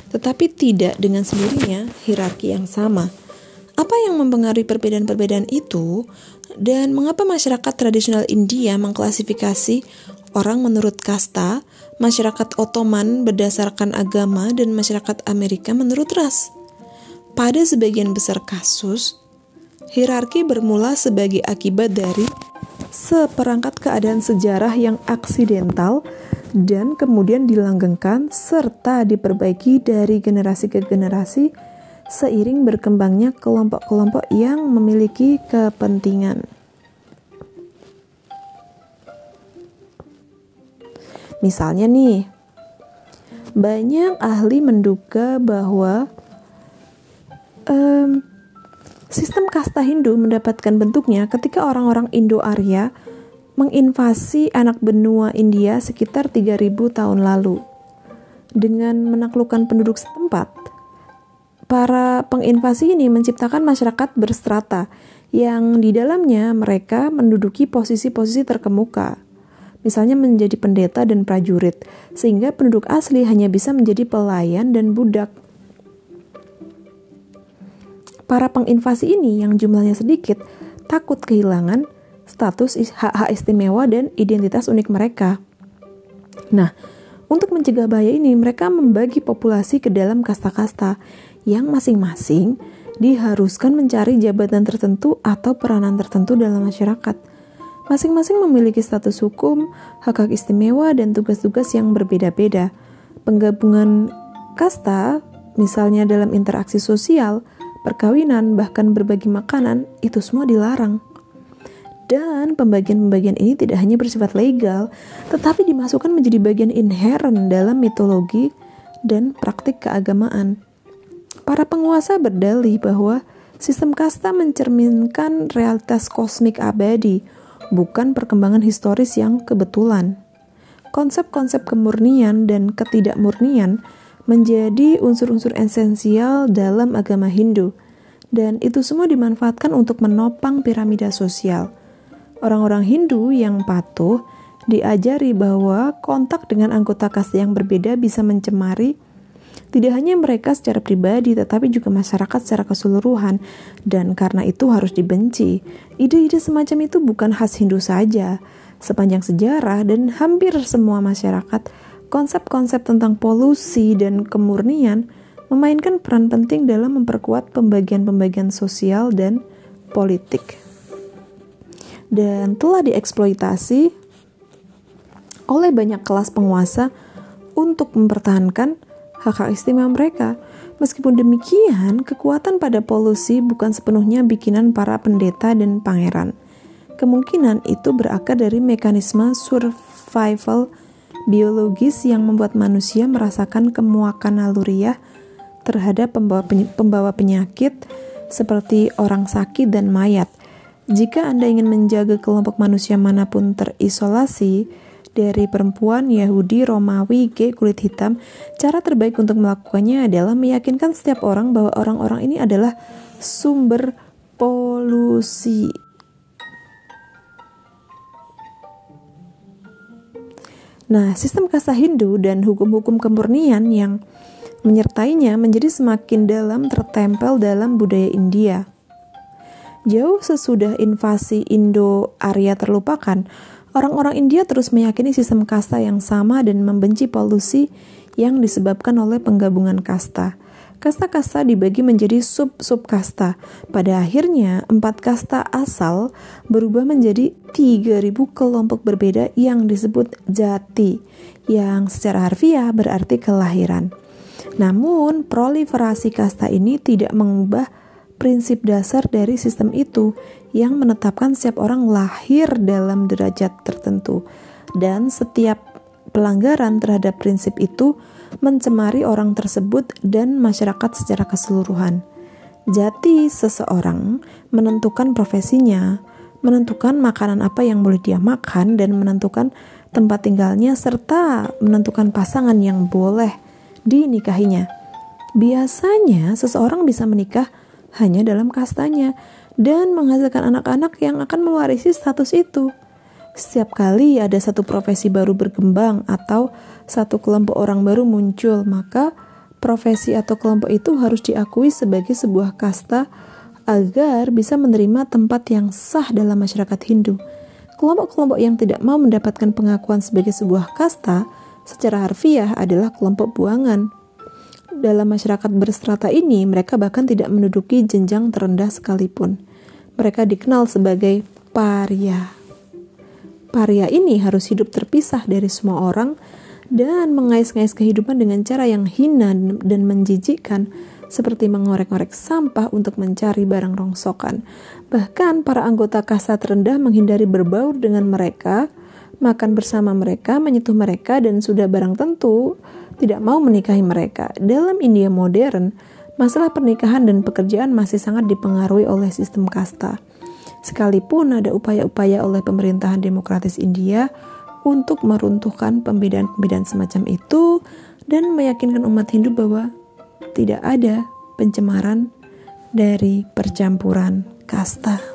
tetapi 0.09 0.49
tidak 0.49 0.97
dengan 0.97 1.21
sendirinya 1.21 1.85
hierarki 2.09 2.49
yang 2.49 2.65
sama. 2.65 3.13
Apa 3.77 3.95
yang 4.09 4.17
mempengaruhi 4.17 4.65
perbedaan-perbedaan 4.65 5.45
itu, 5.53 6.09
dan 6.57 6.97
mengapa 6.97 7.29
masyarakat 7.29 7.73
tradisional 7.77 8.25
India 8.25 8.73
mengklasifikasi 8.81 9.85
orang 10.33 10.65
menurut 10.65 10.97
kasta, 10.97 11.61
masyarakat 12.01 12.57
Ottoman 12.57 13.21
berdasarkan 13.21 13.93
agama, 13.93 14.49
dan 14.49 14.73
masyarakat 14.73 15.21
Amerika 15.29 15.77
menurut 15.77 16.09
ras. 16.17 16.49
Pada 17.37 17.61
sebagian 17.61 18.17
besar 18.17 18.41
kasus, 18.41 19.21
hierarki 19.93 20.41
bermula 20.41 20.97
sebagai 20.97 21.45
akibat 21.45 21.93
dari 21.93 22.25
seperangkat 22.93 23.81
keadaan 23.81 24.21
sejarah 24.21 24.77
yang 24.77 25.01
aksidental 25.09 26.05
dan 26.53 26.93
kemudian 26.93 27.49
dilanggengkan 27.49 28.29
serta 28.29 29.01
diperbaiki 29.01 29.81
dari 29.81 30.21
generasi 30.21 30.69
ke 30.69 30.85
generasi 30.85 31.49
seiring 32.05 32.61
berkembangnya 32.61 33.33
kelompok-kelompok 33.33 34.29
yang 34.29 34.61
memiliki 34.69 35.41
kepentingan. 35.49 36.45
Misalnya 41.41 41.89
nih, 41.89 42.29
banyak 43.57 44.21
ahli 44.21 44.61
menduga 44.61 45.41
bahwa 45.41 46.05
um, 47.67 48.21
sistem 49.13 49.45
kasta 49.47 49.85
Hindu 49.85 50.17
mendapatkan 50.17 50.73
bentuknya 50.75 51.29
ketika 51.29 51.63
orang-orang 51.69 52.09
Indo-Arya 52.09 52.89
menginvasi 53.53 54.49
anak 54.51 54.81
benua 54.81 55.29
India 55.37 55.77
sekitar 55.77 56.33
3000 56.33 56.73
tahun 56.73 57.21
lalu. 57.21 57.61
Dengan 58.53 59.09
menaklukkan 59.09 59.69
penduduk 59.69 59.97
setempat, 60.01 60.49
para 61.69 62.25
penginvasi 62.29 62.93
ini 62.93 63.09
menciptakan 63.09 63.61
masyarakat 63.61 64.13
berstrata 64.17 64.89
yang 65.33 65.81
di 65.81 65.93
dalamnya 65.93 66.53
mereka 66.53 67.09
menduduki 67.09 67.65
posisi-posisi 67.65 68.45
terkemuka 68.45 69.23
misalnya 69.83 70.15
menjadi 70.15 70.55
pendeta 70.55 71.03
dan 71.03 71.27
prajurit, 71.27 71.83
sehingga 72.15 72.55
penduduk 72.55 72.87
asli 72.87 73.27
hanya 73.27 73.51
bisa 73.51 73.75
menjadi 73.75 74.07
pelayan 74.07 74.71
dan 74.71 74.95
budak. 74.95 75.29
Para 78.33 78.49
penginvasi 78.49 79.13
ini 79.13 79.45
yang 79.45 79.61
jumlahnya 79.61 79.93
sedikit 79.93 80.41
takut 80.89 81.21
kehilangan 81.21 81.85
status 82.25 82.81
hak-hak 82.97 83.29
istimewa 83.29 83.85
dan 83.85 84.09
identitas 84.17 84.65
unik 84.65 84.89
mereka. 84.89 85.37
Nah, 86.49 86.73
untuk 87.29 87.53
mencegah 87.53 87.85
bahaya 87.85 88.09
ini, 88.09 88.33
mereka 88.33 88.73
membagi 88.73 89.21
populasi 89.21 89.77
ke 89.77 89.93
dalam 89.93 90.25
kasta-kasta 90.25 90.97
yang 91.45 91.69
masing-masing 91.69 92.57
diharuskan 92.97 93.77
mencari 93.77 94.17
jabatan 94.17 94.65
tertentu 94.65 95.21
atau 95.21 95.53
peranan 95.53 95.93
tertentu 95.93 96.33
dalam 96.33 96.65
masyarakat 96.65 97.13
Masing-masing 97.83 98.39
memiliki 98.39 98.79
status 98.79 99.19
hukum, 99.19 99.69
hak-hak 100.07 100.31
istimewa, 100.31 100.95
dan 100.95 101.11
tugas-tugas 101.11 101.75
yang 101.75 101.91
berbeda-beda. 101.91 102.71
Penggabungan 103.27 104.07
kasta, 104.55 105.19
misalnya 105.59 106.07
dalam 106.07 106.31
interaksi 106.31 106.79
sosial, 106.79 107.43
perkawinan, 107.83 108.55
bahkan 108.57 108.95
berbagi 108.95 109.27
makanan, 109.29 109.85
itu 110.01 110.23
semua 110.23 110.47
dilarang. 110.47 111.03
Dan 112.07 112.59
pembagian-pembagian 112.59 113.39
ini 113.39 113.55
tidak 113.55 113.79
hanya 113.79 113.95
bersifat 113.95 114.35
legal, 114.35 114.91
tetapi 115.31 115.63
dimasukkan 115.63 116.11
menjadi 116.11 116.39
bagian 116.39 116.71
inherent 116.71 117.47
dalam 117.47 117.79
mitologi 117.79 118.51
dan 119.03 119.31
praktik 119.35 119.83
keagamaan. 119.83 120.59
Para 121.43 121.67
penguasa 121.67 122.19
berdalih 122.19 122.79
bahwa 122.79 123.23
sistem 123.59 123.91
kasta 123.91 124.31
mencerminkan 124.31 125.51
realitas 125.51 126.07
kosmik 126.11 126.59
abadi, 126.59 127.23
bukan 127.71 128.13
perkembangan 128.13 128.61
historis 128.61 129.15
yang 129.15 129.41
kebetulan. 129.43 130.19
Konsep-konsep 130.93 131.65
kemurnian 131.65 132.45
dan 132.45 132.69
ketidakmurnian 132.69 133.81
menjadi 134.23 134.99
unsur-unsur 135.03 135.51
esensial 135.57 136.47
dalam 136.47 136.95
agama 136.95 137.27
Hindu, 137.27 137.75
dan 138.31 138.57
itu 138.63 138.81
semua 138.81 139.05
dimanfaatkan 139.05 139.75
untuk 139.75 139.99
menopang 139.99 140.63
piramida 140.63 141.11
sosial. 141.11 141.69
Orang-orang 142.39 142.83
Hindu 142.83 143.31
yang 143.31 143.63
patuh 143.63 144.23
diajari 144.67 145.35
bahwa 145.35 145.99
kontak 145.99 146.47
dengan 146.47 146.71
anggota 146.71 147.11
kasta 147.11 147.39
yang 147.43 147.51
berbeda 147.51 147.99
bisa 147.99 148.23
mencemari 148.23 148.95
tidak 149.73 149.97
hanya 149.97 150.13
mereka 150.13 150.53
secara 150.53 150.77
pribadi, 150.77 151.33
tetapi 151.33 151.65
juga 151.73 151.89
masyarakat 151.89 152.39
secara 152.45 152.61
keseluruhan, 152.61 153.41
dan 153.81 154.13
karena 154.13 154.45
itu 154.45 154.69
harus 154.69 154.93
dibenci. 154.93 155.65
Ide-ide 155.97 156.37
semacam 156.37 156.85
itu 156.85 157.01
bukan 157.01 157.33
khas 157.33 157.57
Hindu 157.57 157.81
saja. 157.81 158.37
Sepanjang 158.77 159.25
sejarah 159.25 159.81
dan 159.81 160.13
hampir 160.13 160.53
semua 160.61 161.01
masyarakat, 161.01 161.73
konsep-konsep 162.13 162.85
tentang 162.85 163.17
polusi 163.17 163.97
dan 163.97 164.21
kemurnian 164.21 165.09
memainkan 165.49 165.97
peran 165.97 166.29
penting 166.29 166.69
dalam 166.69 167.01
memperkuat 167.01 167.49
pembagian-pembagian 167.57 168.53
sosial 168.53 169.09
dan 169.09 169.41
politik. 169.89 170.61
Dan 172.13 172.53
telah 172.61 172.85
dieksploitasi 172.85 173.89
oleh 175.49 175.71
banyak 175.73 176.05
kelas 176.05 176.29
penguasa 176.29 176.93
untuk 177.57 177.97
mempertahankan 177.97 178.77
hak-hak 179.25 179.49
istimewa 179.49 179.89
mereka. 179.89 180.37
Meskipun 180.77 181.17
demikian, 181.17 182.05
kekuatan 182.05 182.61
pada 182.61 182.85
polusi 182.85 183.41
bukan 183.41 183.73
sepenuhnya 183.73 184.21
bikinan 184.21 184.69
para 184.69 185.01
pendeta 185.01 185.57
dan 185.57 185.81
pangeran. 185.81 186.37
Kemungkinan 186.93 187.65
itu 187.65 187.89
berakar 187.89 188.37
dari 188.37 188.61
mekanisme 188.61 189.33
survival 189.33 190.69
biologis 191.29 192.03
yang 192.07 192.27
membuat 192.27 192.55
manusia 192.55 193.07
merasakan 193.07 193.71
kemuakan 193.71 194.43
naluriah 194.43 194.99
terhadap 195.63 196.15
pembawa 196.75 197.11
penyakit 197.15 197.73
seperti 198.27 198.91
orang 198.99 199.29
sakit 199.29 199.71
dan 199.71 199.93
mayat. 199.93 200.27
Jika 200.91 201.31
Anda 201.31 201.47
ingin 201.47 201.71
menjaga 201.71 202.19
kelompok 202.19 202.59
manusia 202.59 202.99
mana 202.99 203.31
pun 203.31 203.55
terisolasi, 203.55 204.67
dari 205.13 205.45
perempuan 205.45 206.09
Yahudi, 206.09 206.65
Romawi, 206.65 207.29
G, 207.29 207.53
kulit 207.53 207.85
hitam, 207.85 208.17
cara 208.57 208.81
terbaik 208.81 209.15
untuk 209.21 209.37
melakukannya 209.37 210.09
adalah 210.09 210.33
meyakinkan 210.33 210.97
setiap 210.97 211.21
orang 211.21 211.53
bahwa 211.53 211.69
orang-orang 211.77 212.25
ini 212.25 212.35
adalah 212.41 212.73
sumber 213.21 213.93
polusi. 214.41 215.69
Nah, 220.91 221.15
sistem 221.15 221.47
kasta 221.47 221.71
Hindu 221.71 222.19
dan 222.19 222.43
hukum-hukum 222.43 222.99
kemurnian 222.99 223.71
yang 223.71 224.03
menyertainya 224.67 225.39
menjadi 225.39 225.71
semakin 225.71 226.27
dalam 226.27 226.67
tertempel 226.67 227.39
dalam 227.39 227.79
budaya 227.79 228.11
India. 228.11 228.67
Jauh 229.83 230.23
sesudah 230.23 230.79
invasi 230.79 231.43
Indo-Arya 231.43 232.55
terlupakan, 232.55 233.27
orang-orang 233.75 234.15
India 234.15 234.47
terus 234.47 234.71
meyakini 234.71 235.11
sistem 235.11 235.43
kasta 235.43 235.83
yang 235.83 235.99
sama 235.99 236.39
dan 236.39 236.63
membenci 236.63 237.11
polusi 237.11 237.67
yang 238.15 238.39
disebabkan 238.39 238.95
oleh 238.95 239.19
penggabungan 239.19 239.83
kasta. 239.83 240.39
Kasta-kasta 240.83 241.47
dibagi 241.47 241.79
menjadi 241.79 242.19
sub-sub 242.19 242.83
kasta. 242.83 243.39
Pada 243.71 244.03
akhirnya, 244.03 244.67
empat 244.67 244.99
kasta 244.99 245.39
asal 245.55 246.11
berubah 246.51 246.83
menjadi 246.83 247.31
3000 247.55 248.11
kelompok 248.35 248.83
berbeda 248.83 249.31
yang 249.39 249.63
disebut 249.63 250.11
jati, 250.27 250.99
yang 251.47 251.87
secara 251.87 252.27
harfiah 252.27 252.67
berarti 252.75 253.15
kelahiran. 253.15 253.95
Namun, 254.59 255.23
proliferasi 255.23 256.11
kasta 256.11 256.51
ini 256.51 256.75
tidak 256.75 257.15
mengubah 257.15 257.71
prinsip 258.19 258.67
dasar 258.67 259.07
dari 259.07 259.39
sistem 259.39 259.71
itu 259.71 260.19
yang 260.51 260.75
menetapkan 260.75 261.31
setiap 261.31 261.63
orang 261.63 261.87
lahir 261.87 262.59
dalam 262.59 263.07
derajat 263.07 263.55
tertentu 263.63 264.27
dan 264.75 265.07
setiap 265.07 265.63
pelanggaran 266.11 266.83
terhadap 266.83 267.23
prinsip 267.23 267.55
itu 267.63 267.95
mencemari 268.39 269.03
orang 269.03 269.35
tersebut 269.37 269.93
dan 270.01 270.39
masyarakat 270.39 270.91
secara 270.95 271.27
keseluruhan. 271.27 272.01
Jati 272.63 273.27
seseorang 273.27 274.23
menentukan 274.55 275.11
profesinya, 275.11 275.99
menentukan 276.39 276.95
makanan 276.95 277.43
apa 277.43 277.67
yang 277.67 277.83
boleh 277.83 277.99
dia 277.99 278.17
makan 278.17 278.79
dan 278.79 278.95
menentukan 278.95 279.51
tempat 279.93 280.25
tinggalnya 280.25 280.73
serta 280.73 281.53
menentukan 281.59 282.09
pasangan 282.09 282.55
yang 282.57 282.87
boleh 282.87 283.35
dinikahinya. 283.83 284.65
Biasanya 285.35 286.33
seseorang 286.39 286.87
bisa 286.87 287.03
menikah 287.03 287.51
hanya 287.99 288.25
dalam 288.25 288.49
kastanya 288.49 289.13
dan 289.59 289.93
menghasilkan 289.93 290.49
anak-anak 290.49 290.97
yang 290.97 291.21
akan 291.21 291.39
mewarisi 291.45 291.93
status 291.93 292.33
itu. 292.33 292.73
Setiap 293.33 293.73
kali 293.73 294.21
ada 294.21 294.37
satu 294.37 294.61
profesi 294.61 295.09
baru 295.09 295.33
berkembang 295.33 296.05
atau 296.05 296.53
satu 296.85 297.17
kelompok 297.17 297.57
orang 297.57 297.81
baru 297.81 298.05
muncul, 298.05 298.61
maka 298.61 299.17
profesi 299.57 300.13
atau 300.13 300.37
kelompok 300.37 300.69
itu 300.69 301.01
harus 301.01 301.25
diakui 301.25 301.73
sebagai 301.73 302.13
sebuah 302.13 302.53
kasta 302.53 303.09
agar 303.65 304.29
bisa 304.29 304.53
menerima 304.53 305.09
tempat 305.09 305.49
yang 305.49 305.73
sah 305.73 306.13
dalam 306.13 306.37
masyarakat 306.37 306.77
Hindu. 306.85 307.17
Kelompok-kelompok 307.81 308.37
yang 308.37 308.53
tidak 308.53 308.85
mau 308.85 309.01
mendapatkan 309.01 309.49
pengakuan 309.49 310.03
sebagai 310.03 310.35
sebuah 310.35 310.77
kasta 310.77 311.25
secara 311.65 312.05
harfiah 312.05 312.53
adalah 312.53 312.93
kelompok 312.93 313.33
buangan. 313.33 313.89
Dalam 314.77 315.09
masyarakat 315.09 315.49
berstrata 315.57 316.11
ini, 316.11 316.45
mereka 316.45 316.75
bahkan 316.75 317.07
tidak 317.07 317.31
menduduki 317.31 317.81
jenjang 317.87 318.29
terendah 318.29 318.69
sekalipun. 318.69 319.41
Mereka 319.95 320.27
dikenal 320.27 320.67
sebagai 320.67 321.23
paria. 321.55 322.42
Paria 323.53 323.85
ini 323.85 324.17
harus 324.17 324.49
hidup 324.49 324.73
terpisah 324.73 325.29
dari 325.29 325.45
semua 325.45 325.85
orang 325.85 326.17
dan 326.73 327.13
mengais-ngais 327.13 327.77
kehidupan 327.77 328.17
dengan 328.17 328.41
cara 328.41 328.65
yang 328.65 328.89
hina 328.89 329.29
dan 329.61 329.85
menjijikkan, 329.85 330.73
seperti 331.05 331.45
mengorek-ngorek 331.45 332.09
sampah 332.17 332.73
untuk 332.73 332.97
mencari 332.97 333.45
barang 333.45 333.77
rongsokan. 333.77 334.41
Bahkan 334.89 335.45
para 335.45 335.69
anggota 335.69 336.01
kasta 336.01 336.33
terendah 336.41 336.81
menghindari 336.81 337.29
berbaur 337.29 337.77
dengan 337.77 338.09
mereka 338.09 338.73
makan 339.21 339.53
bersama 339.53 339.93
mereka, 339.93 340.41
menyentuh 340.41 340.73
mereka, 340.73 341.21
dan 341.21 341.39
sudah 341.39 341.69
barang 341.69 341.93
tentu 341.93 342.57
tidak 342.97 343.21
mau 343.21 343.37
menikahi 343.37 343.85
mereka. 343.85 344.33
Dalam 344.41 344.81
India 344.81 345.13
modern, 345.13 345.77
masalah 346.17 346.49
pernikahan 346.49 347.05
dan 347.05 347.21
pekerjaan 347.21 347.69
masih 347.71 348.01
sangat 348.01 348.25
dipengaruhi 348.25 348.89
oleh 348.89 349.13
sistem 349.13 349.45
kasta. 349.45 350.01
Sekalipun 350.63 351.43
ada 351.43 351.51
upaya-upaya 351.51 352.23
oleh 352.23 352.39
pemerintahan 352.39 353.03
demokratis 353.03 353.59
India 353.59 354.07
untuk 354.63 355.03
meruntuhkan 355.03 355.83
pembedaan-pembedaan 355.83 356.63
semacam 356.63 357.03
itu 357.11 357.59
dan 358.07 358.31
meyakinkan 358.31 358.87
umat 358.87 359.11
Hindu 359.11 359.35
bahwa 359.35 359.75
tidak 360.31 360.63
ada 360.63 361.03
pencemaran 361.35 362.09
dari 362.71 363.27
percampuran 363.35 364.23
kasta. 364.47 365.12